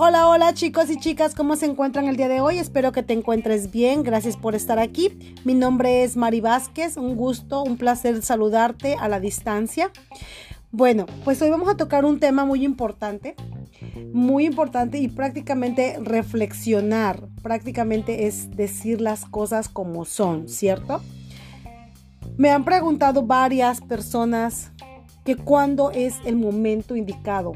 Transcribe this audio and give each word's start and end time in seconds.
Hola, 0.00 0.28
hola 0.28 0.54
chicos 0.54 0.90
y 0.90 0.96
chicas, 0.96 1.34
¿cómo 1.34 1.56
se 1.56 1.66
encuentran 1.66 2.06
el 2.06 2.16
día 2.16 2.28
de 2.28 2.40
hoy? 2.40 2.60
Espero 2.60 2.92
que 2.92 3.02
te 3.02 3.14
encuentres 3.14 3.72
bien, 3.72 4.04
gracias 4.04 4.36
por 4.36 4.54
estar 4.54 4.78
aquí. 4.78 5.18
Mi 5.44 5.54
nombre 5.54 6.04
es 6.04 6.16
Mari 6.16 6.40
Vázquez, 6.40 6.96
un 6.96 7.16
gusto, 7.16 7.64
un 7.64 7.76
placer 7.76 8.22
saludarte 8.22 8.94
a 8.94 9.08
la 9.08 9.18
distancia. 9.18 9.90
Bueno, 10.70 11.04
pues 11.24 11.42
hoy 11.42 11.50
vamos 11.50 11.68
a 11.68 11.76
tocar 11.76 12.04
un 12.04 12.20
tema 12.20 12.44
muy 12.44 12.64
importante, 12.64 13.34
muy 14.12 14.46
importante 14.46 14.98
y 14.98 15.08
prácticamente 15.08 15.98
reflexionar, 16.00 17.26
prácticamente 17.42 18.28
es 18.28 18.54
decir 18.54 19.00
las 19.00 19.24
cosas 19.24 19.68
como 19.68 20.04
son, 20.04 20.46
¿cierto? 20.46 21.02
Me 22.36 22.50
han 22.50 22.64
preguntado 22.64 23.24
varias 23.24 23.80
personas 23.80 24.70
que 25.24 25.34
cuándo 25.34 25.90
es 25.90 26.14
el 26.24 26.36
momento 26.36 26.94
indicado 26.94 27.54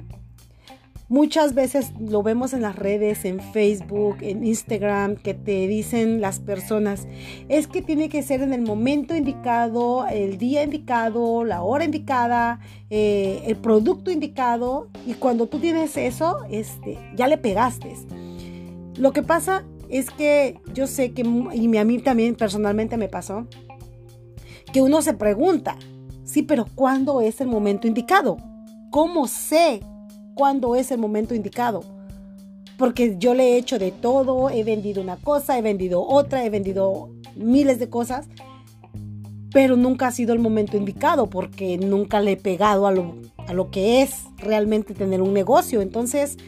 Muchas 1.13 1.53
veces 1.53 1.93
lo 2.01 2.23
vemos 2.23 2.55
en 2.55 2.63
las 2.63 2.75
redes, 2.75 3.27
en 3.27 3.39
Facebook, 3.39 4.17
en 4.23 4.47
Instagram, 4.47 5.17
que 5.17 5.35
te 5.35 5.67
dicen 5.67 6.23
las 6.23 6.41
personas, 6.41 7.07
es 7.51 7.67
que 7.67 7.83
tiene 7.83 8.09
que 8.09 8.23
ser 8.23 8.41
en 8.41 8.55
el 8.55 8.63
momento 8.63 9.15
indicado, 9.15 10.07
el 10.07 10.39
día 10.39 10.63
indicado, 10.63 11.45
la 11.45 11.63
hora 11.63 11.85
indicada, 11.85 12.61
eh, 12.89 13.43
el 13.45 13.57
producto 13.57 14.11
indicado, 14.11 14.89
y 15.07 15.13
cuando 15.13 15.49
tú 15.49 15.59
tienes 15.59 15.99
eso, 15.99 16.39
este, 16.49 16.97
ya 17.15 17.27
le 17.27 17.37
pegaste. 17.37 17.95
Lo 18.97 19.13
que 19.13 19.23
pasa 19.23 19.67
es 19.91 20.09
que 20.09 20.61
yo 20.73 20.87
sé 20.87 21.13
que, 21.13 21.25
y 21.53 21.77
a 21.77 21.85
mí 21.85 21.99
también 21.99 22.37
personalmente 22.37 22.97
me 22.97 23.11
pasó, 23.11 23.47
que 24.73 24.81
uno 24.81 25.03
se 25.03 25.13
pregunta, 25.13 25.77
sí, 26.25 26.43
pero 26.43 26.65
¿cuándo 26.75 27.21
es 27.21 27.43
el 27.43 27.49
momento 27.49 27.87
indicado? 27.87 28.39
¿Cómo 28.91 29.27
sé 29.27 29.83
cuándo 30.35 30.77
es 30.77 30.91
el 30.91 30.99
momento 30.99 31.35
indicado. 31.35 31.83
Porque 32.79 33.17
yo 33.19 33.35
le 33.35 33.53
he 33.53 33.57
hecho 33.59 33.79
de 33.79 33.93
todo, 33.93 34.51
he 34.51 34.65
vendido 34.65 35.03
una 35.03 35.17
cosa, 35.17 35.59
he 35.59 35.63
vendido 35.63 36.03
otra, 36.03 36.45
he 36.45 36.51
vendido 36.51 37.11
miles 37.37 37.79
de 37.79 37.89
cosas, 37.89 38.29
pero 39.53 39.77
nunca 39.77 40.09
ha 40.09 40.11
sido 40.11 40.33
el 40.33 40.39
momento 40.39 40.77
indicado 40.77 41.29
porque 41.29 41.79
nunca 41.79 42.21
le 42.21 42.33
he 42.33 42.37
pegado 42.37 42.87
a 42.87 42.93
lo, 42.93 43.17
a 43.47 43.53
lo 43.53 43.71
que 43.71 44.03
es 44.03 44.25
realmente 44.39 44.95
tener 44.95 45.21
un 45.23 45.35
negocio. 45.35 45.81
Entonces, 45.83 46.39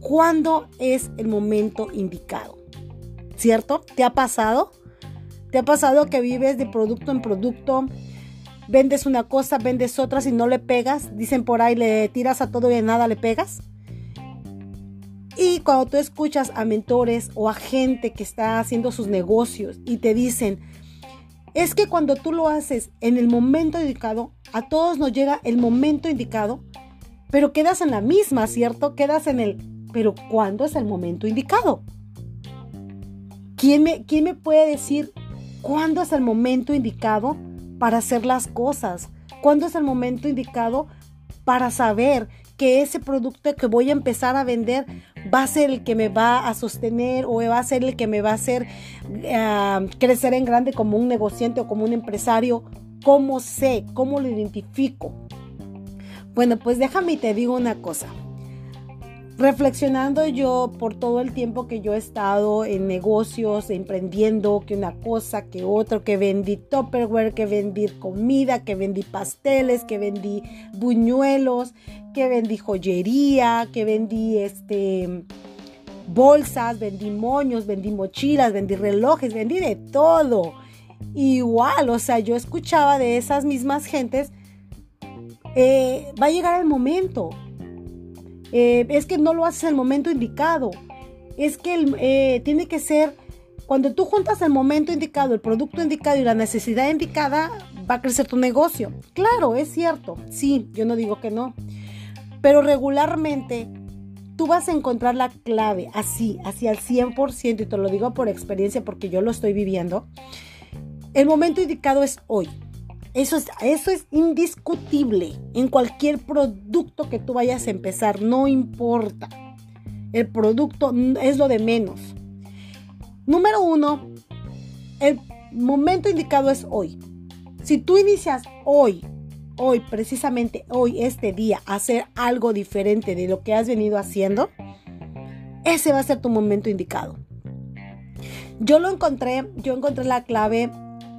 ¿cuándo 0.00 0.68
es 0.78 1.10
el 1.16 1.28
momento 1.28 1.88
indicado? 1.92 2.58
¿Cierto? 3.36 3.84
¿Te 3.96 4.04
ha 4.04 4.10
pasado? 4.10 4.70
¿Te 5.50 5.58
ha 5.58 5.62
pasado 5.62 6.06
que 6.06 6.20
vives 6.20 6.58
de 6.58 6.66
producto 6.66 7.10
en 7.10 7.22
producto? 7.22 7.86
Vendes 8.68 9.06
una 9.06 9.24
cosa, 9.24 9.58
vendes 9.58 9.98
otra, 9.98 10.20
si 10.20 10.32
no 10.32 10.46
le 10.46 10.58
pegas, 10.58 11.16
dicen 11.16 11.44
por 11.44 11.62
ahí, 11.62 11.74
le 11.74 12.08
tiras 12.08 12.40
a 12.40 12.50
todo 12.50 12.70
y 12.70 12.74
a 12.74 12.82
nada 12.82 13.08
le 13.08 13.16
pegas. 13.16 13.60
Y 15.36 15.60
cuando 15.60 15.86
tú 15.86 15.96
escuchas 15.96 16.52
a 16.54 16.64
mentores 16.64 17.30
o 17.34 17.48
a 17.48 17.54
gente 17.54 18.12
que 18.12 18.22
está 18.22 18.60
haciendo 18.60 18.92
sus 18.92 19.08
negocios 19.08 19.80
y 19.84 19.96
te 19.96 20.14
dicen, 20.14 20.60
es 21.54 21.74
que 21.74 21.88
cuando 21.88 22.16
tú 22.16 22.32
lo 22.32 22.48
haces 22.48 22.90
en 23.00 23.16
el 23.16 23.28
momento 23.28 23.80
indicado, 23.80 24.32
a 24.52 24.68
todos 24.68 24.98
nos 24.98 25.12
llega 25.12 25.40
el 25.44 25.56
momento 25.56 26.08
indicado, 26.08 26.62
pero 27.30 27.52
quedas 27.52 27.80
en 27.80 27.90
la 27.90 28.00
misma, 28.00 28.46
¿cierto? 28.46 28.94
Quedas 28.94 29.26
en 29.26 29.40
el, 29.40 29.56
pero 29.92 30.14
¿cuándo 30.30 30.64
es 30.64 30.76
el 30.76 30.84
momento 30.84 31.26
indicado? 31.26 31.82
¿Quién 33.56 33.82
me, 33.82 34.04
quién 34.04 34.24
me 34.24 34.34
puede 34.34 34.68
decir 34.68 35.12
cuándo 35.62 36.02
es 36.02 36.12
el 36.12 36.20
momento 36.20 36.74
indicado? 36.74 37.36
Para 37.78 37.98
hacer 37.98 38.24
las 38.24 38.46
cosas? 38.46 39.08
¿Cuándo 39.42 39.66
es 39.66 39.74
el 39.74 39.84
momento 39.84 40.28
indicado 40.28 40.86
para 41.44 41.70
saber 41.70 42.28
que 42.56 42.82
ese 42.82 43.00
producto 43.00 43.54
que 43.54 43.66
voy 43.66 43.90
a 43.90 43.92
empezar 43.92 44.36
a 44.36 44.44
vender 44.44 44.86
va 45.32 45.42
a 45.42 45.46
ser 45.46 45.70
el 45.70 45.84
que 45.84 45.94
me 45.94 46.08
va 46.08 46.48
a 46.48 46.54
sostener 46.54 47.24
o 47.26 47.36
va 47.36 47.58
a 47.58 47.64
ser 47.64 47.84
el 47.84 47.96
que 47.96 48.06
me 48.06 48.22
va 48.22 48.30
a 48.30 48.34
hacer 48.34 48.66
eh, 49.22 49.88
crecer 49.98 50.34
en 50.34 50.44
grande 50.44 50.72
como 50.72 50.96
un 50.96 51.08
negociante 51.08 51.60
o 51.60 51.66
como 51.66 51.84
un 51.84 51.92
empresario? 51.92 52.64
¿Cómo 53.04 53.40
sé? 53.40 53.84
¿Cómo 53.92 54.20
lo 54.20 54.28
identifico? 54.28 55.12
Bueno, 56.34 56.58
pues 56.58 56.78
déjame 56.78 57.12
y 57.12 57.16
te 57.16 57.34
digo 57.34 57.54
una 57.54 57.76
cosa 57.76 58.06
reflexionando 59.36 60.26
yo 60.26 60.72
por 60.78 60.94
todo 60.94 61.20
el 61.20 61.32
tiempo 61.32 61.66
que 61.66 61.80
yo 61.80 61.94
he 61.94 61.96
estado 61.96 62.64
en 62.64 62.86
negocios, 62.86 63.70
emprendiendo, 63.70 64.62
que 64.66 64.76
una 64.76 64.94
cosa, 65.00 65.46
que 65.46 65.64
otro, 65.64 66.04
que 66.04 66.16
vendí 66.16 66.56
Tupperware, 66.56 67.34
que 67.34 67.46
vendí 67.46 67.88
comida, 67.88 68.64
que 68.64 68.74
vendí 68.74 69.02
pasteles, 69.02 69.84
que 69.84 69.98
vendí 69.98 70.42
buñuelos, 70.74 71.74
que 72.12 72.28
vendí 72.28 72.56
joyería, 72.56 73.68
que 73.72 73.84
vendí 73.84 74.38
este 74.38 75.24
bolsas, 76.06 76.78
vendí 76.78 77.10
moños, 77.10 77.66
vendí 77.66 77.90
mochilas, 77.90 78.52
vendí 78.52 78.76
relojes, 78.76 79.34
vendí 79.34 79.58
de 79.58 79.76
todo. 79.76 80.54
Igual, 81.14 81.90
o 81.90 81.98
sea, 81.98 82.18
yo 82.18 82.36
escuchaba 82.36 82.98
de 82.98 83.16
esas 83.16 83.44
mismas 83.44 83.86
gentes, 83.86 84.32
eh, 85.56 86.12
va 86.20 86.26
a 86.26 86.30
llegar 86.30 86.60
el 86.60 86.66
momento, 86.66 87.30
eh, 88.56 88.86
es 88.88 89.04
que 89.04 89.18
no 89.18 89.34
lo 89.34 89.44
haces 89.44 89.64
el 89.64 89.74
momento 89.74 90.12
indicado. 90.12 90.70
Es 91.36 91.58
que 91.58 91.74
eh, 91.98 92.40
tiene 92.44 92.68
que 92.68 92.78
ser, 92.78 93.16
cuando 93.66 93.92
tú 93.94 94.04
juntas 94.04 94.40
el 94.42 94.50
momento 94.50 94.92
indicado, 94.92 95.34
el 95.34 95.40
producto 95.40 95.82
indicado 95.82 96.18
y 96.20 96.22
la 96.22 96.36
necesidad 96.36 96.88
indicada, 96.88 97.50
va 97.90 97.96
a 97.96 98.00
crecer 98.00 98.28
tu 98.28 98.36
negocio. 98.36 98.92
Claro, 99.12 99.56
es 99.56 99.72
cierto. 99.72 100.16
Sí, 100.30 100.68
yo 100.72 100.84
no 100.84 100.94
digo 100.94 101.20
que 101.20 101.32
no. 101.32 101.52
Pero 102.42 102.62
regularmente 102.62 103.66
tú 104.36 104.46
vas 104.46 104.68
a 104.68 104.72
encontrar 104.72 105.16
la 105.16 105.30
clave 105.30 105.90
así, 105.92 106.38
así 106.44 106.68
al 106.68 106.78
100%, 106.78 107.60
y 107.60 107.66
te 107.66 107.76
lo 107.76 107.88
digo 107.88 108.14
por 108.14 108.28
experiencia 108.28 108.84
porque 108.84 109.08
yo 109.08 109.20
lo 109.20 109.32
estoy 109.32 109.52
viviendo. 109.52 110.06
El 111.12 111.26
momento 111.26 111.60
indicado 111.60 112.04
es 112.04 112.20
hoy. 112.28 112.48
Eso 113.14 113.36
es, 113.36 113.46
eso 113.62 113.92
es 113.92 114.06
indiscutible 114.10 115.34
en 115.54 115.68
cualquier 115.68 116.18
producto 116.18 117.08
que 117.08 117.20
tú 117.20 117.34
vayas 117.34 117.66
a 117.66 117.70
empezar, 117.70 118.20
no 118.20 118.48
importa. 118.48 119.28
El 120.12 120.26
producto 120.28 120.92
es 121.22 121.38
lo 121.38 121.46
de 121.46 121.60
menos. 121.60 122.00
Número 123.24 123.62
uno, 123.62 124.10
el 124.98 125.20
momento 125.52 126.10
indicado 126.10 126.50
es 126.50 126.66
hoy. 126.68 126.98
Si 127.62 127.78
tú 127.78 127.98
inicias 127.98 128.42
hoy, 128.64 129.00
hoy, 129.56 129.80
precisamente 129.80 130.64
hoy, 130.68 131.02
este 131.02 131.32
día, 131.32 131.62
hacer 131.66 132.06
algo 132.16 132.52
diferente 132.52 133.14
de 133.14 133.28
lo 133.28 133.42
que 133.42 133.54
has 133.54 133.68
venido 133.68 133.96
haciendo, 133.96 134.50
ese 135.64 135.92
va 135.92 136.00
a 136.00 136.02
ser 136.02 136.20
tu 136.20 136.28
momento 136.28 136.68
indicado. 136.68 137.16
Yo 138.60 138.78
lo 138.80 138.90
encontré, 138.90 139.48
yo 139.56 139.74
encontré 139.76 140.04
la 140.04 140.24
clave 140.24 140.70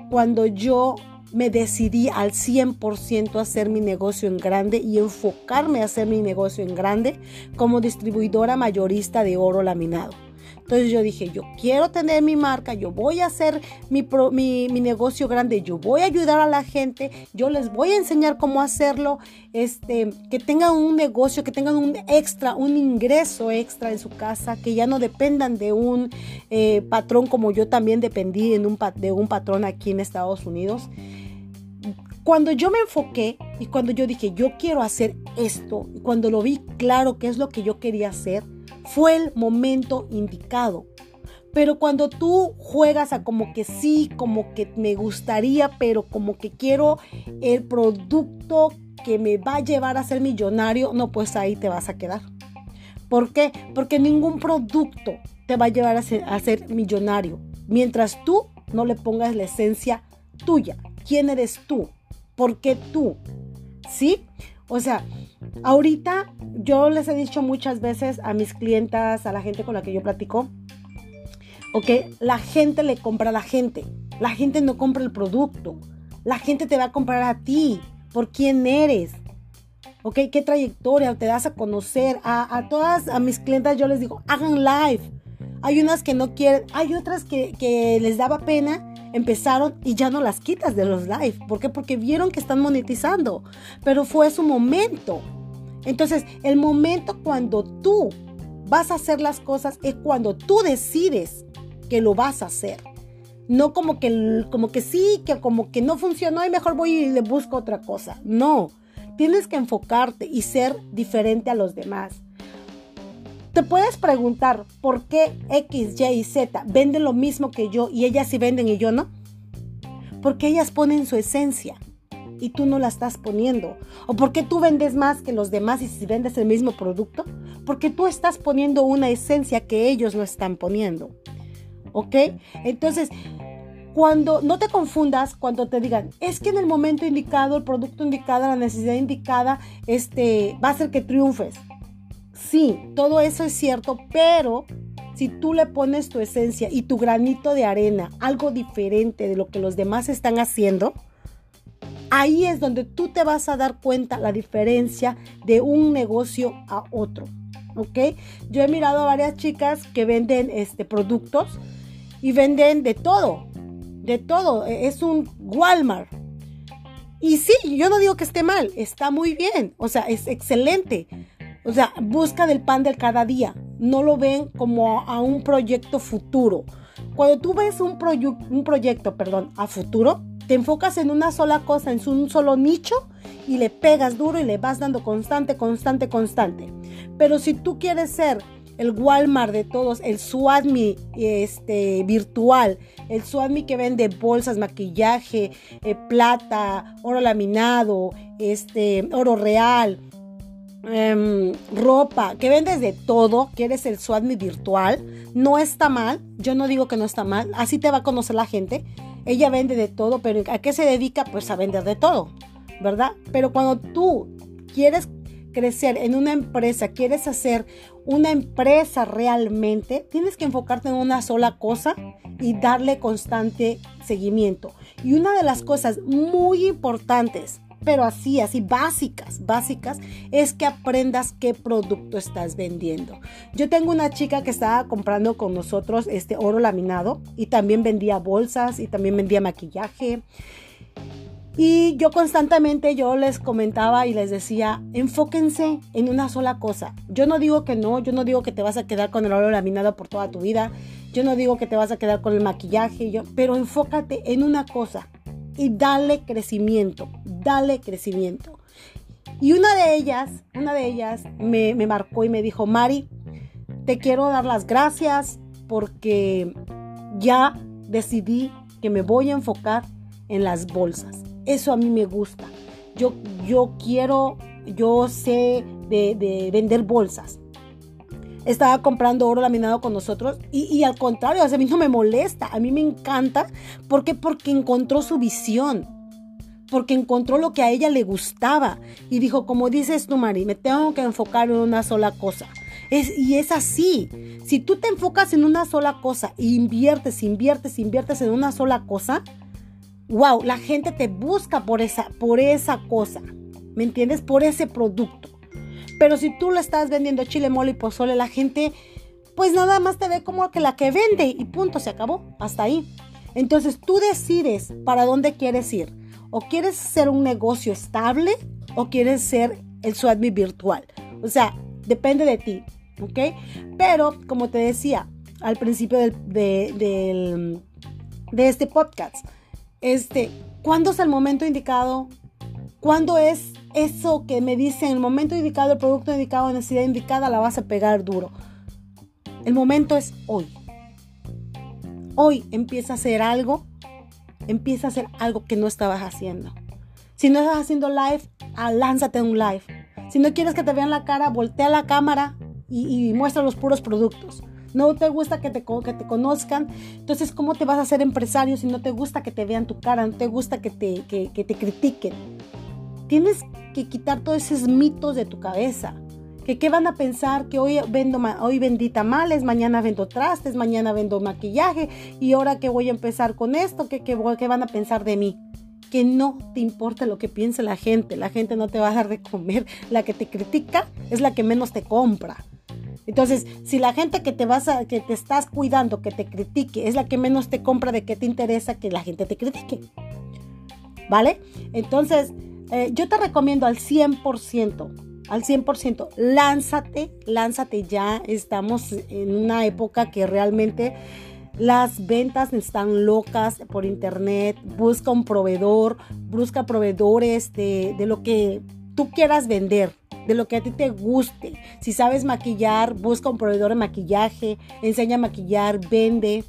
cuando 0.10 0.46
yo 0.46 0.96
me 1.32 1.50
decidí 1.50 2.10
al 2.10 2.32
100% 2.32 3.36
a 3.36 3.42
hacer 3.42 3.70
mi 3.70 3.82
negocio 3.82 4.28
en 4.28 4.38
grande 4.38 4.78
y 4.78 4.98
enfocarme 4.98 5.82
a 5.82 5.86
hacer 5.86 6.08
mi 6.08 6.22
negocio 6.22 6.64
en 6.64 6.76
grande 6.76 7.20
como 7.56 7.82
distribuidora 7.82 8.56
mayorista 8.56 9.24
de 9.24 9.38
oro 9.38 9.64
laminado. 9.64 10.25
Entonces 10.66 10.90
yo 10.90 11.04
dije, 11.04 11.30
yo 11.30 11.44
quiero 11.62 11.92
tener 11.92 12.24
mi 12.24 12.36
marca, 12.36 12.74
yo 12.74 12.90
voy 12.90 13.20
a 13.20 13.28
hacer 13.28 13.62
mi, 13.92 14.02
mi, 14.32 14.82
negocio 14.82 15.28
grande, 15.28 15.62
yo 15.62 15.78
voy 15.78 16.02
a 16.02 16.06
ayudar 16.06 16.40
a 16.40 16.48
la 16.48 16.64
gente, 16.64 17.12
yo 17.34 17.52
les 17.52 17.72
voy 17.72 17.92
a 17.92 17.98
enseñar 17.98 18.40
cómo 18.40 18.64
hacerlo, 18.64 19.20
este, 19.54 20.10
que 20.32 20.40
tengan 20.40 20.72
un 20.72 20.96
negocio, 20.96 21.44
que 21.44 21.52
tengan 21.52 21.76
un 21.76 21.96
extra, 22.08 22.56
un 22.56 22.78
ingreso 22.78 23.52
extra 23.52 23.92
en 23.92 24.00
su 24.00 24.10
casa, 24.10 24.58
que 24.58 24.74
ya 24.74 24.88
no 24.88 24.98
dependan 24.98 25.60
de 25.60 25.72
un 25.72 26.10
eh, 26.50 26.82
patrón 26.90 27.28
como 27.28 27.52
yo 27.52 27.68
también 27.68 28.00
dependí 28.00 28.56
en 28.56 28.66
un, 28.66 28.80
de 28.96 29.12
un 29.12 29.28
patrón 29.28 29.66
aquí 29.66 29.92
en 29.92 30.00
Estados 30.00 30.48
Unidos. 30.48 30.90
Cuando 32.24 32.52
yo 32.52 32.72
me 32.72 32.80
enfoqué 32.80 33.38
y 33.60 33.68
cuando 33.68 33.92
yo 33.92 34.08
dije, 34.08 34.32
yo 34.34 34.58
quiero 34.58 34.82
hacer 34.82 35.16
esto, 35.38 35.88
cuando 36.02 36.32
lo 36.32 36.42
vi 36.42 36.60
claro 36.80 37.20
qué 37.20 37.28
es 37.28 37.38
lo 37.38 37.50
que 37.50 37.62
yo 37.62 37.80
quería 37.80 38.10
hacer, 38.10 38.44
fue 38.86 39.16
el 39.16 39.32
momento 39.36 40.08
indicado. 40.10 40.86
Pero 41.54 41.80
cuando 41.80 42.10
tú 42.10 42.54
juegas 42.58 43.14
a 43.14 43.24
como 43.24 43.54
que 43.54 43.64
sí, 43.64 44.10
como 44.18 44.54
que 44.54 44.72
me 44.76 44.96
gustaría, 44.96 45.70
pero 45.78 46.04
como 46.04 46.38
que 46.38 46.52
quiero 46.52 47.00
el 47.42 47.64
producto 47.64 48.74
que 49.06 49.20
me 49.20 49.38
va 49.38 49.56
a 49.56 49.60
llevar 49.62 49.98
a 49.98 50.04
ser 50.04 50.20
millonario, 50.20 50.92
no, 50.94 51.12
pues 51.12 51.36
ahí 51.36 51.56
te 51.56 51.70
vas 51.70 51.88
a 51.88 51.98
quedar. 51.98 52.22
¿Por 53.08 53.32
qué? 53.32 53.54
Porque 53.74 54.00
ningún 54.00 54.40
producto 54.40 55.14
te 55.48 55.56
va 55.56 55.66
a 55.66 55.70
llevar 55.70 55.96
a 55.96 56.02
ser, 56.02 56.70
millonario 56.70 57.40
mientras 57.68 58.24
tú 58.26 58.48
no 58.74 58.84
le 58.86 58.96
pongas 58.96 59.36
la 59.36 59.44
esencia 59.44 60.04
tuya. 60.46 60.76
¿Quién 61.08 61.30
eres 61.30 61.60
tú? 61.68 61.90
¿Por 62.36 62.60
qué 62.60 62.76
tú? 62.76 63.16
¿Sí? 63.90 64.26
O 64.68 64.80
sea, 64.80 65.06
ahorita 65.64 66.34
yo 66.56 66.90
les 66.90 67.08
he 67.08 67.16
dicho 67.16 67.42
muchas 67.42 67.82
veces 67.82 68.20
a 68.24 68.34
mis 68.34 68.54
clientas, 68.54 69.26
a 69.26 69.32
la 69.32 69.42
gente 69.42 69.64
con 69.64 69.74
la 69.74 69.82
que 69.82 69.94
yo 69.94 70.02
platico, 70.02 70.50
ok, 71.74 71.90
la 72.20 72.38
gente 72.38 72.84
le 72.84 72.98
compra 72.98 73.30
a 73.30 73.34
la 73.34 73.42
gente. 73.42 73.86
La 74.20 74.30
gente 74.30 74.62
no 74.62 74.78
compra 74.78 75.04
el 75.04 75.12
producto. 75.12 75.80
La 76.24 76.40
gente 76.40 76.68
te 76.68 76.78
va 76.78 76.86
a 76.86 76.92
comprar 76.92 77.24
a 77.24 77.40
ti 77.40 77.82
por 78.12 78.30
quién 78.30 78.66
eres. 78.66 79.12
¿ok? 80.06 80.20
¿Qué 80.32 80.44
trayectoria 80.44 81.16
te 81.16 81.26
das 81.26 81.48
a 81.48 81.56
conocer? 81.56 82.20
A, 82.24 82.68
todas, 82.70 83.08
a 83.08 83.20
mis 83.20 83.40
clientas 83.40 83.76
yo 83.76 83.88
les 83.88 84.00
digo, 84.00 84.22
hagan 84.28 84.64
live. 84.64 85.02
Hay 85.64 85.82
unas 85.82 86.04
que 86.04 86.14
no 86.14 86.36
quieren, 86.36 86.64
hay 86.74 86.94
otras 86.94 87.24
que, 87.24 87.54
que 87.58 88.00
les 88.00 88.18
daba 88.18 88.38
pena, 88.38 88.94
empezaron 89.14 89.74
y 89.84 89.96
ya 89.96 90.12
no 90.12 90.22
las 90.22 90.40
quitas 90.40 90.76
de 90.76 90.86
los 90.86 91.08
live. 91.08 91.40
¿Por 91.48 91.60
qué? 91.60 91.70
Porque 91.70 91.98
vieron 91.98 92.30
que 92.30 92.40
están 92.40 92.60
monetizando, 92.60 93.44
pero 93.84 94.06
fue 94.06 94.30
su 94.30 94.44
momento. 94.44 95.24
Entonces, 95.86 96.26
el 96.44 96.58
momento 96.58 97.22
cuando 97.24 97.64
tú 97.64 98.10
vas 98.68 98.92
a 98.92 98.96
hacer 98.96 99.22
las 99.22 99.40
cosas 99.40 99.80
es 99.84 99.96
cuando 99.96 100.36
tú 100.36 100.60
decides 100.64 101.46
que 101.90 102.02
lo 102.02 102.16
vas 102.16 102.42
a 102.42 102.48
hacer. 102.48 102.82
No 103.48 103.74
como 103.74 104.00
que, 104.00 104.46
como 104.52 104.70
que 104.72 104.82
sí, 104.82 105.22
que 105.26 105.40
como 105.40 105.72
que 105.72 105.82
no 105.82 105.98
funcionó 105.98 106.44
y 106.46 106.50
mejor 106.50 106.76
voy 106.76 106.92
y 106.92 107.10
le 107.10 107.22
busco 107.22 107.58
otra 107.58 107.82
cosa. 107.82 108.20
No, 108.24 108.72
Tienes 109.18 109.48
que 109.48 109.56
enfocarte 109.56 110.26
y 110.26 110.42
ser 110.42 110.76
diferente 110.92 111.50
a 111.50 111.56
los 111.56 111.74
demás. 111.74 112.22
Te 113.54 113.64
puedes 113.64 113.96
preguntar 113.96 114.66
por 114.82 115.04
qué 115.04 115.32
X, 115.50 116.00
Y 116.00 116.06
y 116.06 116.24
Z 116.26 116.64
venden 116.68 117.06
lo 117.06 117.14
mismo 117.14 117.50
que 117.52 117.70
yo 117.70 117.90
y 117.90 118.04
ellas 118.04 118.28
sí 118.28 118.38
venden 118.38 118.68
y 118.68 118.78
yo 118.78 118.92
no. 118.92 119.08
Porque 120.22 120.48
ellas 120.48 120.72
ponen 120.72 121.06
su 121.06 121.16
esencia 121.16 121.76
y 122.40 122.50
tú 122.50 122.66
no 122.66 122.80
la 122.80 122.88
estás 122.88 123.18
poniendo. 123.18 123.78
O 124.08 124.16
por 124.16 124.32
qué 124.32 124.44
tú 124.44 124.60
vendes 124.60 124.96
más 124.96 125.22
que 125.22 125.34
los 125.34 125.52
demás 125.52 125.82
y 125.82 125.88
si 125.88 126.06
vendes 126.06 126.38
el 126.38 126.46
mismo 126.46 126.72
producto. 126.72 127.26
Porque 127.66 127.90
tú 127.90 128.08
estás 128.08 128.38
poniendo 128.38 128.84
una 128.84 129.10
esencia 129.10 129.68
que 129.68 129.90
ellos 129.90 130.16
no 130.16 130.24
están 130.24 130.58
poniendo. 130.58 131.10
¿Ok? 131.92 132.16
Entonces, 132.64 133.10
cuando 133.94 134.42
no 134.42 134.60
te 134.60 134.68
confundas 134.68 135.36
cuando 135.36 135.70
te 135.70 135.80
digan, 135.80 136.10
es 136.20 136.42
que 136.42 136.50
en 136.50 136.58
el 136.58 136.66
momento 136.66 137.06
indicado, 137.06 137.56
el 137.56 137.64
producto 137.64 138.04
indicado, 138.04 138.48
la 138.48 138.58
necesidad 138.58 138.94
indicada, 138.94 139.60
este, 139.88 140.58
va 140.62 140.68
a 140.68 140.72
hacer 140.72 140.92
que 140.92 141.02
triunfes. 141.02 141.56
Sí, 142.34 142.78
todo 142.96 143.22
eso 143.22 143.46
es 143.46 143.54
cierto, 143.54 143.98
pero 144.12 144.66
si 145.16 145.30
tú 145.30 145.54
le 145.54 145.66
pones 145.66 146.10
tu 146.10 146.20
esencia 146.20 146.68
y 146.70 146.84
tu 146.84 146.98
granito 146.98 147.54
de 147.54 147.64
arena, 147.64 148.10
algo 148.20 148.52
diferente 148.52 149.30
de 149.30 149.38
lo 149.38 149.48
que 149.48 149.60
los 149.60 149.78
demás 149.78 150.10
están 150.10 150.40
haciendo, 150.40 150.94
ahí 152.20 152.46
es 152.46 152.60
donde 152.60 152.84
tú 152.84 153.10
te 153.10 153.24
vas 153.24 153.50
a 153.50 153.58
dar 153.58 153.80
cuenta 153.82 154.18
la 154.18 154.32
diferencia 154.32 155.18
de 155.46 155.62
un 155.62 155.94
negocio 155.94 156.54
a 156.68 156.84
otro. 156.92 157.26
¿Ok? 157.76 158.16
Yo 158.50 158.64
he 158.64 158.68
mirado 158.68 159.00
a 159.00 159.06
varias 159.06 159.36
chicas 159.36 159.86
que 159.88 160.06
venden 160.06 160.50
este, 160.50 160.86
productos 160.86 161.60
y 162.22 162.32
venden 162.32 162.84
de 162.84 162.94
todo 162.94 163.48
de 164.06 164.20
todo, 164.20 164.66
e, 164.66 164.88
es 164.88 165.02
un 165.02 165.30
Walmart. 165.40 166.10
Y 167.20 167.38
sí, 167.38 167.54
yo 167.76 167.90
no 167.90 167.98
digo 167.98 168.16
que 168.16 168.24
esté 168.24 168.44
mal, 168.44 168.72
está 168.76 169.10
muy 169.10 169.36
bien, 169.36 169.74
o 169.78 169.88
sea, 169.88 170.04
es 170.04 170.28
excelente. 170.28 171.08
O 171.64 171.74
sea, 171.74 171.94
busca 172.00 172.46
del 172.46 172.62
pan 172.62 172.84
del 172.84 172.98
cada 172.98 173.26
día, 173.26 173.56
no 173.80 174.04
lo 174.04 174.18
ven 174.18 174.50
como 174.50 175.02
a 175.02 175.20
un 175.22 175.44
proyecto 175.44 175.98
futuro. 175.98 176.66
Cuando 177.16 177.40
tú 177.40 177.56
ves 177.56 177.82
un, 177.82 177.98
un 178.52 178.64
proyecto, 178.64 179.16
perdón, 179.18 179.52
a 179.58 179.66
futuro, 179.66 180.22
te 180.48 180.54
enfocas 180.54 180.98
en 180.98 181.12
una 181.12 181.32
sola 181.32 181.62
cosa, 181.62 181.92
en 181.92 182.02
un 182.08 182.30
solo 182.30 182.56
nicho 182.56 183.08
y 183.48 183.58
le 183.58 183.70
pegas 183.70 184.18
duro 184.18 184.40
y 184.40 184.44
le 184.44 184.58
vas 184.58 184.80
dando 184.80 185.04
constante, 185.04 185.58
constante, 185.58 186.10
constante. 186.10 186.72
Pero 187.18 187.40
si 187.40 187.54
tú 187.54 187.80
quieres 187.80 188.12
ser 188.12 188.44
el 188.78 188.92
Walmart 188.92 189.54
de 189.54 189.64
todos, 189.64 190.02
el 190.04 190.20
Suadmi 190.20 190.96
este, 191.16 192.04
virtual, 192.04 192.78
el 193.10 193.24
Suadmi 193.24 193.64
que 193.64 193.78
vende 193.78 194.08
bolsas, 194.10 194.58
maquillaje, 194.58 195.52
eh, 195.84 195.96
plata, 196.10 196.96
oro 197.02 197.22
laminado, 197.22 198.12
este, 198.40 199.08
oro 199.14 199.36
real, 199.36 200.00
em, 200.84 201.54
ropa, 201.74 202.36
que 202.36 202.50
vendes 202.50 202.82
de 202.82 202.94
todo, 202.94 203.50
que 203.56 203.66
eres 203.66 203.86
el 203.86 203.98
Suadmi 203.98 204.36
virtual, 204.36 205.04
no 205.34 205.58
está 205.58 205.90
mal, 205.90 206.20
yo 206.38 206.54
no 206.54 206.68
digo 206.68 206.88
que 206.88 206.98
no 206.98 207.06
está 207.06 207.24
mal, 207.24 207.52
así 207.56 207.80
te 207.80 207.90
va 207.92 207.98
a 207.98 208.04
conocer 208.04 208.36
la 208.36 208.46
gente. 208.46 208.84
Ella 209.26 209.50
vende 209.50 209.76
de 209.76 209.88
todo, 209.88 210.20
pero 210.20 210.44
¿a 210.52 210.60
qué 210.60 210.72
se 210.72 210.86
dedica? 210.86 211.26
Pues 211.26 211.50
a 211.50 211.56
vender 211.56 211.84
de 211.84 211.96
todo, 211.96 212.30
¿verdad? 212.82 213.12
Pero 213.32 213.52
cuando 213.52 213.80
tú 213.80 214.30
quieres 214.74 215.10
crecer 215.52 215.98
en 215.98 216.16
una 216.16 216.34
empresa, 216.34 216.90
quieres 216.90 217.28
hacer 217.28 217.66
una 218.06 218.30
empresa 218.30 219.06
realmente, 219.06 220.06
tienes 220.12 220.38
que 220.38 220.46
enfocarte 220.46 220.90
en 220.90 220.96
una 220.96 221.22
sola 221.22 221.58
cosa 221.58 221.96
y 222.40 222.54
darle 222.54 223.00
constante 223.00 223.80
seguimiento. 224.06 224.74
Y 225.04 225.14
una 225.14 225.34
de 225.34 225.44
las 225.44 225.64
cosas 225.64 226.00
muy 226.00 226.68
importantes, 226.68 227.62
pero 227.86 228.04
así, 228.04 228.42
así 228.42 228.60
básicas, 228.60 229.46
básicas, 229.46 230.00
es 230.32 230.54
que 230.54 230.66
aprendas 230.66 231.34
qué 231.40 231.54
producto 231.54 232.18
estás 232.18 232.56
vendiendo. 232.56 233.20
Yo 233.54 233.70
tengo 233.70 233.92
una 233.92 234.10
chica 234.10 234.44
que 234.44 234.50
estaba 234.50 234.88
comprando 234.88 235.38
con 235.38 235.54
nosotros 235.54 236.08
este 236.12 236.36
oro 236.38 236.60
laminado 236.60 237.22
y 237.38 237.46
también 237.46 237.84
vendía 237.84 238.18
bolsas 238.18 238.80
y 238.80 238.88
también 238.88 239.16
vendía 239.16 239.40
maquillaje 239.40 240.22
y 241.58 241.96
yo 241.96 242.12
constantemente 242.12 242.96
yo 242.96 243.16
les 243.16 243.40
comentaba 243.40 244.08
y 244.08 244.14
les 244.14 244.30
decía, 244.30 244.82
enfóquense 244.94 245.80
en 245.94 246.10
una 246.10 246.28
sola 246.28 246.60
cosa. 246.60 246.94
Yo 247.08 247.28
no 247.28 247.40
digo 247.40 247.64
que 247.64 247.78
no, 247.78 248.00
yo 248.00 248.12
no 248.12 248.26
digo 248.26 248.44
que 248.44 248.52
te 248.52 248.62
vas 248.62 248.76
a 248.76 248.88
quedar 248.88 249.10
con 249.10 249.26
el 249.26 249.32
oro 249.32 249.50
laminado 249.52 249.96
por 249.96 250.10
toda 250.10 250.30
tu 250.32 250.42
vida, 250.42 250.72
yo 251.14 251.24
no 251.24 251.38
digo 251.38 251.58
que 251.58 251.66
te 251.66 251.78
vas 251.78 251.92
a 251.92 251.98
quedar 251.98 252.22
con 252.22 252.34
el 252.34 252.44
maquillaje, 252.44 253.10
yo, 253.10 253.24
pero 253.36 253.56
enfócate 253.56 254.34
en 254.34 254.44
una 254.44 254.66
cosa 254.66 255.08
y 255.58 255.70
dale 255.70 256.22
crecimiento, 256.26 257.10
dale 257.24 257.80
crecimiento. 257.80 258.60
Y 259.42 259.54
una 259.54 259.76
de 259.76 259.96
ellas, 259.96 260.30
una 260.54 260.74
de 260.74 260.86
ellas 260.86 261.24
me, 261.38 261.76
me 261.76 261.88
marcó 261.88 262.24
y 262.24 262.30
me 262.30 262.42
dijo, 262.42 262.66
Mari, 262.66 263.10
te 263.86 263.98
quiero 263.98 264.28
dar 264.30 264.46
las 264.46 264.66
gracias 264.66 265.40
porque 265.68 266.54
ya 267.18 267.54
decidí 267.88 268.52
que 268.82 268.90
me 268.90 269.02
voy 269.02 269.30
a 269.30 269.34
enfocar 269.34 269.84
en 270.30 270.44
las 270.44 270.68
bolsas. 270.68 271.24
Eso 271.46 271.72
a 271.72 271.78
mí 271.78 271.90
me 271.90 272.06
gusta. 272.06 272.46
Yo, 272.96 273.14
yo 273.46 273.74
quiero, 273.84 274.38
yo 274.66 275.08
sé 275.10 275.64
de, 275.90 276.50
vender 276.52 276.84
bolsas. 276.84 277.40
Estaba 278.46 278.82
comprando 278.82 279.28
oro 279.28 279.42
laminado 279.42 279.82
con 279.82 279.94
nosotros 279.94 280.38
y, 280.52 280.84
al 280.84 280.98
contrario, 280.98 281.44
a 281.44 281.58
mí 281.58 281.66
no 281.66 281.78
me 281.78 281.90
molesta, 281.90 282.48
a 282.48 282.60
mí 282.60 282.72
me 282.72 282.82
encanta. 282.82 283.48
¿Por 283.88 284.04
qué? 284.04 284.16
Porque 284.16 284.52
encontró 284.52 285.02
su 285.02 285.18
visión 285.18 285.88
porque 286.70 286.94
encontró 286.94 287.38
lo 287.38 287.54
que 287.54 287.62
a 287.62 287.70
ella 287.70 287.90
le 287.90 288.04
gustaba 288.04 288.80
y 289.10 289.20
dijo, 289.20 289.46
como 289.46 289.70
dices 289.70 290.08
tú, 290.08 290.18
Mari, 290.18 290.46
me 290.46 290.56
tengo 290.56 290.94
que 290.94 291.02
enfocar 291.02 291.50
en 291.50 291.58
una 291.58 291.84
sola 291.84 292.12
cosa. 292.12 292.48
Es, 292.90 293.18
y 293.18 293.36
es 293.38 293.52
así. 293.52 294.10
Si 294.46 294.60
tú 294.60 294.78
te 294.78 294.88
enfocas 294.88 295.34
en 295.34 295.44
una 295.44 295.66
sola 295.66 296.00
cosa 296.02 296.34
e 296.38 296.46
inviertes, 296.46 297.24
inviertes, 297.24 297.80
inviertes 297.80 298.22
en 298.22 298.32
una 298.32 298.52
sola 298.52 298.84
cosa, 298.86 299.24
wow, 300.08 300.42
la 300.44 300.58
gente 300.58 300.92
te 300.92 301.08
busca 301.08 301.66
por 301.66 301.82
esa, 301.82 302.10
por 302.20 302.40
esa 302.40 302.82
cosa, 302.88 303.22
¿me 303.76 303.84
entiendes? 303.84 304.22
Por 304.22 304.44
ese 304.44 304.68
producto. 304.68 305.35
Pero 306.00 306.18
si 306.18 306.38
tú 306.38 306.52
le 306.52 306.60
estás 306.60 306.90
vendiendo 306.90 307.24
chile, 307.24 307.50
mole 307.50 307.72
y 307.72 307.76
pozole, 307.76 308.16
la 308.16 308.28
gente 308.28 308.74
pues 309.36 309.54
nada 309.54 309.80
más 309.80 309.98
te 309.98 310.08
ve 310.08 310.24
como 310.24 310.50
que 310.50 310.62
la 310.62 310.76
que 310.76 310.92
vende 310.92 311.26
y 311.26 311.46
punto, 311.46 311.80
se 311.80 311.90
acabó, 311.90 312.24
hasta 312.40 312.64
ahí. 312.64 312.88
Entonces 313.36 313.80
tú 313.80 313.98
decides 313.98 314.74
para 314.86 315.06
dónde 315.06 315.34
quieres 315.34 315.72
ir. 315.74 315.94
O 316.32 316.42
quieres 316.42 316.76
ser 316.76 317.10
un 317.10 317.24
negocio 317.24 317.74
estable 317.74 318.32
o 318.76 318.90
quieres 318.90 319.22
ser 319.22 319.62
el 319.84 319.96
Swadme 319.96 320.32
virtual. 320.32 320.86
O 321.22 321.28
sea, 321.28 321.54
depende 321.86 322.26
de 322.26 322.38
ti, 322.38 322.64
¿ok? 323.02 323.36
Pero 323.78 324.20
como 324.28 324.50
te 324.50 324.58
decía 324.58 325.08
al 325.42 325.58
principio 325.58 325.98
del, 325.98 326.14
de, 326.28 327.62
de 328.32 328.48
este 328.48 328.68
podcast, 328.68 329.26
este, 329.82 330.30
¿cuándo 330.62 330.92
es 330.92 331.00
el 331.00 331.10
momento 331.10 331.46
indicado? 331.46 332.08
¿Cuándo 332.80 333.18
es 333.18 333.54
eso 333.76 334.26
que 334.26 334.42
me 334.42 334.56
dicen 334.56 334.92
el 334.92 335.00
momento 335.00 335.36
indicado, 335.36 335.74
el 335.74 335.78
producto 335.78 336.12
indicado, 336.12 336.48
la 336.48 336.54
necesidad 336.54 336.84
indicada, 336.84 337.30
la 337.30 337.40
vas 337.40 337.58
a 337.58 337.64
pegar 337.64 338.04
duro? 338.04 338.32
El 339.44 339.54
momento 339.54 339.96
es 339.98 340.14
hoy. 340.26 340.48
Hoy 342.16 342.46
empieza 342.52 342.94
a 342.94 342.96
hacer 342.96 343.22
algo, 343.22 343.66
empieza 344.48 344.88
a 344.88 344.90
hacer 344.90 345.08
algo 345.20 345.46
que 345.46 345.58
no 345.58 345.68
estabas 345.68 346.02
haciendo. 346.02 346.54
Si 347.16 347.30
no 347.30 347.40
estás 347.40 347.58
haciendo 347.58 347.90
live, 347.90 348.22
ah, 348.56 348.72
lánzate 348.72 349.22
un 349.22 349.38
live. 349.38 349.62
Si 350.10 350.20
no 350.20 350.34
quieres 350.34 350.54
que 350.54 350.64
te 350.64 350.74
vean 350.74 350.90
la 350.90 351.04
cara, 351.04 351.30
voltea 351.30 351.70
la 351.70 351.86
cámara 351.86 352.38
y, 352.70 353.14
muestra 353.14 353.44
los 353.44 353.56
puros 353.56 353.82
productos 353.82 354.42
no 354.74 354.94
te 354.94 355.08
gusta 355.08 355.40
que 355.40 355.50
te, 355.50 355.64
que 355.64 355.94
te 355.94 356.06
conozcan, 356.06 356.68
entonces 356.96 357.32
¿cómo 357.32 357.56
te 357.56 357.64
vas 357.64 357.80
a 357.80 357.86
ser 357.86 358.02
empresario 358.02 358.58
si 358.58 358.68
no 358.68 358.82
te 358.82 358.92
gusta 358.92 359.24
que 359.24 359.32
te 359.32 359.46
vean 359.46 359.68
tu 359.68 359.80
cara, 359.80 360.06
no 360.06 360.14
te 360.14 360.28
gusta 360.28 360.62
que 360.62 360.70
te, 360.70 361.06
que, 361.08 361.30
te 361.30 361.56
critiquen? 361.56 362.12
Tienes 363.08 363.44
que 363.74 363.88
quitar 363.88 364.22
todos 364.22 364.52
esos 364.52 364.68
mitos 364.68 365.16
de 365.16 365.26
tu 365.26 365.40
cabeza. 365.40 365.94
Que 366.46 366.60
qué 366.60 366.70
van 366.70 366.86
a 366.86 366.94
pensar 366.94 367.50
que 367.50 367.58
hoy 367.58 367.80
vendo 367.90 368.22
hoy 368.40 368.60
vendí 368.60 368.90
tamales, 368.90 369.44
mañana 369.44 369.82
vendo 369.82 370.08
trastes, 370.08 370.56
mañana 370.56 370.94
vendo 370.94 371.20
maquillaje 371.20 371.90
y 372.20 372.34
ahora 372.34 372.60
que 372.60 372.70
voy 372.70 372.88
a 372.88 372.92
empezar 372.92 373.36
con 373.36 373.56
esto, 373.56 373.88
¿qué, 373.90 374.02
qué, 374.02 374.18
qué 374.38 374.48
van 374.48 374.62
a 374.62 374.68
pensar 374.68 375.04
de 375.04 375.18
mí? 375.18 375.38
que 375.90 376.04
no 376.04 376.38
te 376.54 376.60
importa 376.60 377.06
lo 377.06 377.18
que 377.18 377.30
piense 377.30 377.64
la 377.64 377.78
gente. 377.78 378.18
La 378.18 378.30
gente 378.30 378.58
no 378.58 378.68
te 378.68 378.80
va 378.80 378.90
a 378.90 378.94
dar 378.94 379.08
de 379.08 379.22
comer. 379.22 379.66
La 379.90 380.04
que 380.04 380.14
te 380.14 380.28
critica 380.28 380.88
es 381.10 381.22
la 381.22 381.34
que 381.34 381.44
menos 381.44 381.72
te 381.72 381.84
compra. 381.84 382.44
Entonces, 383.08 383.46
si 383.64 383.80
la 383.80 383.94
gente 383.94 384.24
que 384.24 384.32
te 384.32 384.46
vas 384.46 384.68
a, 384.68 384.86
que 384.86 385.00
te 385.00 385.14
estás 385.14 385.46
cuidando, 385.46 386.02
que 386.02 386.12
te 386.12 386.26
critique, 386.26 386.88
es 386.88 386.96
la 386.96 387.06
que 387.06 387.18
menos 387.18 387.50
te 387.50 387.62
compra, 387.62 387.92
¿de 387.92 388.04
qué 388.04 388.16
te 388.16 388.26
interesa 388.26 388.76
que 388.76 388.92
la 388.92 389.04
gente 389.04 389.26
te 389.26 389.38
critique? 389.38 389.80
¿Vale? 391.10 391.40
Entonces, 391.72 392.34
eh, 392.72 392.90
yo 392.94 393.08
te 393.08 393.18
recomiendo 393.18 393.66
al 393.66 393.78
100%, 393.78 395.24
al 395.30 395.44
100%, 395.44 396.10
lánzate, 396.18 397.12
lánzate 397.26 397.84
ya. 397.84 398.22
Estamos 398.26 398.92
en 399.10 399.36
una 399.36 399.66
época 399.66 400.12
que 400.12 400.28
realmente 400.28 400.96
las 401.58 402.06
ventas 402.06 402.54
están 402.54 403.06
locas 403.06 403.60
por 403.70 403.86
internet. 403.86 404.58
Busca 404.64 405.12
un 405.12 405.24
proveedor, 405.24 405.98
busca 406.12 406.66
proveedores 406.66 407.54
de, 407.54 407.96
de 407.98 408.06
lo 408.06 408.24
que 408.24 408.62
tú 408.96 409.10
quieras 409.10 409.48
vender 409.48 409.94
de 410.28 410.34
lo 410.34 410.48
que 410.48 410.56
a 410.56 410.62
ti 410.62 410.72
te 410.72 410.90
guste. 410.90 411.54
Si 411.82 411.94
sabes 411.94 412.24
maquillar, 412.24 412.96
busca 412.96 413.30
un 413.30 413.38
proveedor 413.38 413.70
de 413.70 413.76
maquillaje, 413.76 414.58
enseña 414.82 415.16
a 415.16 415.20
maquillar, 415.20 415.80
vende. 415.88 416.44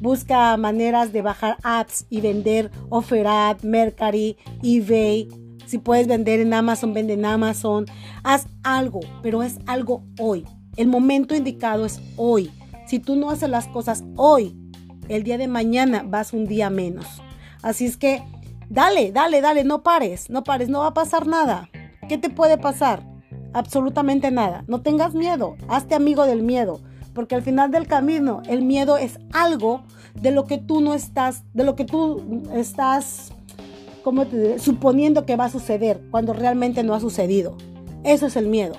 Busca 0.00 0.56
maneras 0.56 1.12
de 1.12 1.22
bajar 1.22 1.56
apps 1.62 2.06
y 2.10 2.20
vender 2.20 2.70
OfferUp, 2.90 3.62
Mercari, 3.62 4.36
eBay. 4.62 5.28
Si 5.66 5.78
puedes 5.78 6.06
vender 6.06 6.40
en 6.40 6.54
Amazon, 6.54 6.94
vende 6.94 7.14
en 7.14 7.24
Amazon. 7.24 7.86
Haz 8.22 8.46
algo, 8.62 9.00
pero 9.22 9.42
es 9.42 9.58
algo 9.66 10.04
hoy. 10.18 10.44
El 10.76 10.88
momento 10.88 11.34
indicado 11.34 11.84
es 11.84 12.00
hoy. 12.16 12.50
Si 12.86 13.00
tú 13.00 13.16
no 13.16 13.30
haces 13.30 13.50
las 13.50 13.66
cosas 13.66 14.04
hoy, 14.16 14.56
el 15.08 15.24
día 15.24 15.38
de 15.38 15.48
mañana 15.48 16.04
vas 16.06 16.32
un 16.32 16.46
día 16.46 16.70
menos. 16.70 17.06
Así 17.62 17.84
es 17.86 17.96
que 17.96 18.22
dale, 18.68 19.10
dale, 19.10 19.40
dale, 19.40 19.64
no 19.64 19.82
pares, 19.82 20.30
no 20.30 20.44
pares, 20.44 20.68
no 20.68 20.80
va 20.80 20.88
a 20.88 20.94
pasar 20.94 21.26
nada. 21.26 21.68
¿Qué 22.08 22.16
te 22.16 22.30
puede 22.30 22.58
pasar? 22.58 23.02
Absolutamente 23.52 24.30
nada. 24.30 24.64
No 24.68 24.82
tengas 24.82 25.14
miedo. 25.14 25.56
Hazte 25.68 25.94
amigo 25.94 26.26
del 26.26 26.42
miedo. 26.42 26.80
Porque 27.12 27.34
al 27.34 27.42
final 27.42 27.70
del 27.70 27.88
camino, 27.88 28.42
el 28.46 28.62
miedo 28.62 28.98
es 28.98 29.18
algo 29.32 29.82
de 30.14 30.30
lo 30.30 30.44
que 30.44 30.58
tú 30.58 30.80
no 30.80 30.94
estás, 30.94 31.42
de 31.54 31.64
lo 31.64 31.74
que 31.74 31.84
tú 31.84 32.42
estás, 32.52 33.32
Suponiendo 34.58 35.26
que 35.26 35.36
va 35.36 35.46
a 35.46 35.50
suceder 35.50 36.00
cuando 36.10 36.32
realmente 36.32 36.82
no 36.82 36.94
ha 36.94 37.00
sucedido. 37.00 37.56
Eso 38.04 38.26
es 38.26 38.36
el 38.36 38.46
miedo. 38.48 38.74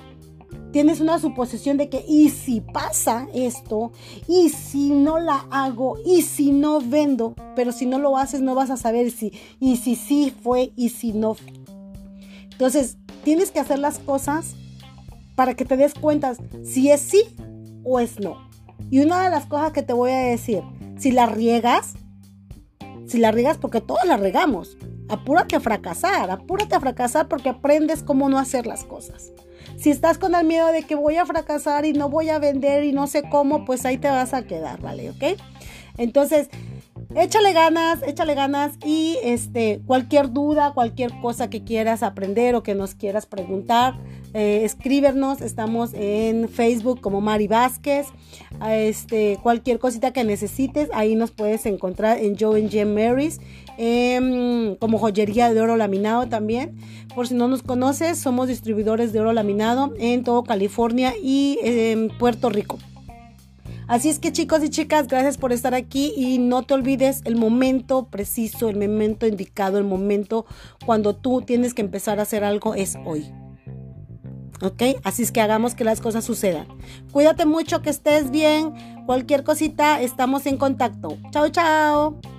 Tienes 0.72 1.00
una 1.00 1.18
suposición 1.20 1.78
de 1.78 1.90
que, 1.90 2.04
¿y 2.08 2.30
si 2.30 2.62
pasa 2.62 3.28
esto? 3.34 3.92
¿Y 4.28 4.50
si 4.50 4.90
no 4.92 5.18
la 5.20 5.48
hago? 5.50 5.98
¿Y 6.06 6.22
si 6.22 6.52
no 6.52 6.82
vendo? 6.82 7.36
Pero 7.56 7.72
si 7.72 7.86
no 7.86 8.00
lo 8.00 8.18
haces, 8.18 8.42
no 8.42 8.54
vas 8.54 8.70
a 8.70 8.78
saber 8.78 9.12
si, 9.12 9.32
y 9.60 9.78
si 9.78 9.96
sí 9.96 10.34
fue, 10.44 10.72
y 10.76 10.90
si 10.90 11.14
no. 11.14 11.36
Entonces, 12.52 12.98
tienes 13.24 13.52
que 13.52 13.60
hacer 13.60 13.80
las 13.80 14.00
cosas 14.00 14.56
para 15.36 15.56
que 15.56 15.66
te 15.66 15.78
des 15.78 15.94
cuenta 15.94 16.36
si 16.64 16.92
es 16.92 17.02
sí 17.02 17.24
o 17.84 18.00
es 18.00 18.20
no. 18.20 18.50
Y 18.90 19.00
una 19.00 19.24
de 19.24 19.30
las 19.30 19.46
cosas 19.46 19.72
que 19.72 19.84
te 19.84 19.94
voy 19.94 20.12
a 20.12 20.18
decir, 20.18 20.62
si 20.98 21.12
la 21.12 21.26
riegas, 21.26 21.94
si 23.06 23.18
la 23.20 23.32
riegas 23.32 23.58
porque 23.58 23.82
todos 23.82 24.06
la 24.06 24.18
regamos, 24.18 24.78
apúrate 25.10 25.56
a 25.56 25.60
fracasar, 25.60 26.30
apúrate 26.32 26.76
a 26.76 26.80
fracasar 26.80 27.28
porque 27.28 27.50
aprendes 27.50 28.04
cómo 28.04 28.30
no 28.30 28.40
hacer 28.40 28.68
las 28.68 28.84
cosas. 28.84 29.32
Si 29.78 29.92
estás 29.92 30.18
con 30.18 30.34
el 30.34 30.46
miedo 30.46 30.68
de 30.68 30.84
que 30.84 30.96
voy 30.96 31.18
a 31.18 31.26
fracasar 31.26 31.86
y 31.86 31.94
no 31.94 32.10
voy 32.10 32.30
a 32.30 32.40
vender 32.40 32.84
y 32.84 32.94
no 32.94 33.08
sé 33.08 33.24
cómo, 33.30 33.66
pues 33.66 33.86
ahí 33.86 33.98
te 33.98 34.10
vas 34.10 34.34
a 34.34 34.44
quedar, 34.44 34.82
¿vale? 34.82 35.12
¿Ok? 35.12 35.40
Entonces, 35.98 36.50
échale 37.16 37.54
ganas, 37.54 38.02
échale 38.04 38.36
ganas 38.36 38.78
y 38.86 39.18
este, 39.24 39.82
cualquier 39.86 40.32
duda, 40.32 40.74
cualquier 40.74 41.12
cosa 41.22 41.50
que 41.50 41.64
quieras 41.64 42.04
aprender 42.04 42.56
o 42.56 42.64
que 42.64 42.76
nos 42.76 42.96
quieras 42.96 43.26
preguntar, 43.26 43.96
eh, 44.34 44.62
escríbenos, 44.64 45.42
estamos 45.42 45.94
en 45.94 46.50
Facebook 46.50 47.02
como 47.02 47.22
Mari 47.22 47.48
Vázquez, 47.48 48.08
este, 48.68 49.40
cualquier 49.42 49.80
cosita 49.80 50.12
que 50.12 50.24
necesites, 50.24 50.90
ahí 50.94 51.16
nos 51.16 51.32
puedes 51.32 51.66
encontrar 51.66 52.20
en 52.20 52.38
Joe 52.38 52.68
Gem 52.70 52.94
Marys, 52.94 53.40
em, 53.78 54.76
como 54.76 54.98
joyería 54.98 55.54
de 55.54 55.62
oro 55.62 55.78
laminado 55.78 56.28
también. 56.28 56.78
Por 57.16 57.28
si 57.28 57.34
no 57.34 57.48
nos 57.48 57.64
conoces, 57.64 58.18
somos 58.18 58.48
distribuidores 58.48 59.14
de 59.14 59.20
oro 59.20 59.34
laminado 59.34 59.94
en 59.98 60.24
todo 60.24 60.44
California 60.44 61.14
y 61.22 61.60
en 61.64 62.10
Puerto 62.10 62.50
Rico. 62.50 62.78
Así 63.88 64.10
es 64.10 64.20
que 64.20 64.34
chicos 64.34 64.62
y 64.64 64.70
chicas, 64.70 65.08
gracias 65.08 65.38
por 65.38 65.54
estar 65.54 65.74
aquí 65.74 66.14
y 66.18 66.40
no 66.40 66.64
te 66.64 66.74
olvides 66.74 67.22
el 67.24 67.38
momento 67.38 68.08
preciso, 68.08 68.68
el 68.68 68.76
momento 68.76 69.26
indicado, 69.26 69.78
el 69.78 69.86
momento 69.86 70.46
cuando 70.86 71.16
tú 71.16 71.42
tienes 71.42 71.74
que 71.74 71.82
empezar 71.82 72.20
a 72.20 72.24
hacer 72.24 72.44
algo 72.44 72.76
es 72.76 72.98
hoy. 73.06 73.32
¿Ok? 74.62 74.84
Así 75.04 75.24
es 75.24 75.32
que 75.32 75.40
hagamos 75.40 75.76
que 75.76 75.84
las 75.84 76.02
cosas 76.02 76.26
sucedan. 76.26 76.68
Cuídate 77.12 77.46
mucho, 77.46 77.82
que 77.82 77.90
estés 77.90 78.32
bien. 78.32 78.74
Cualquier 79.06 79.44
cosita, 79.44 80.02
estamos 80.02 80.46
en 80.48 80.58
contacto. 80.58 81.18
Chao, 81.32 81.50
chao. 81.50 82.37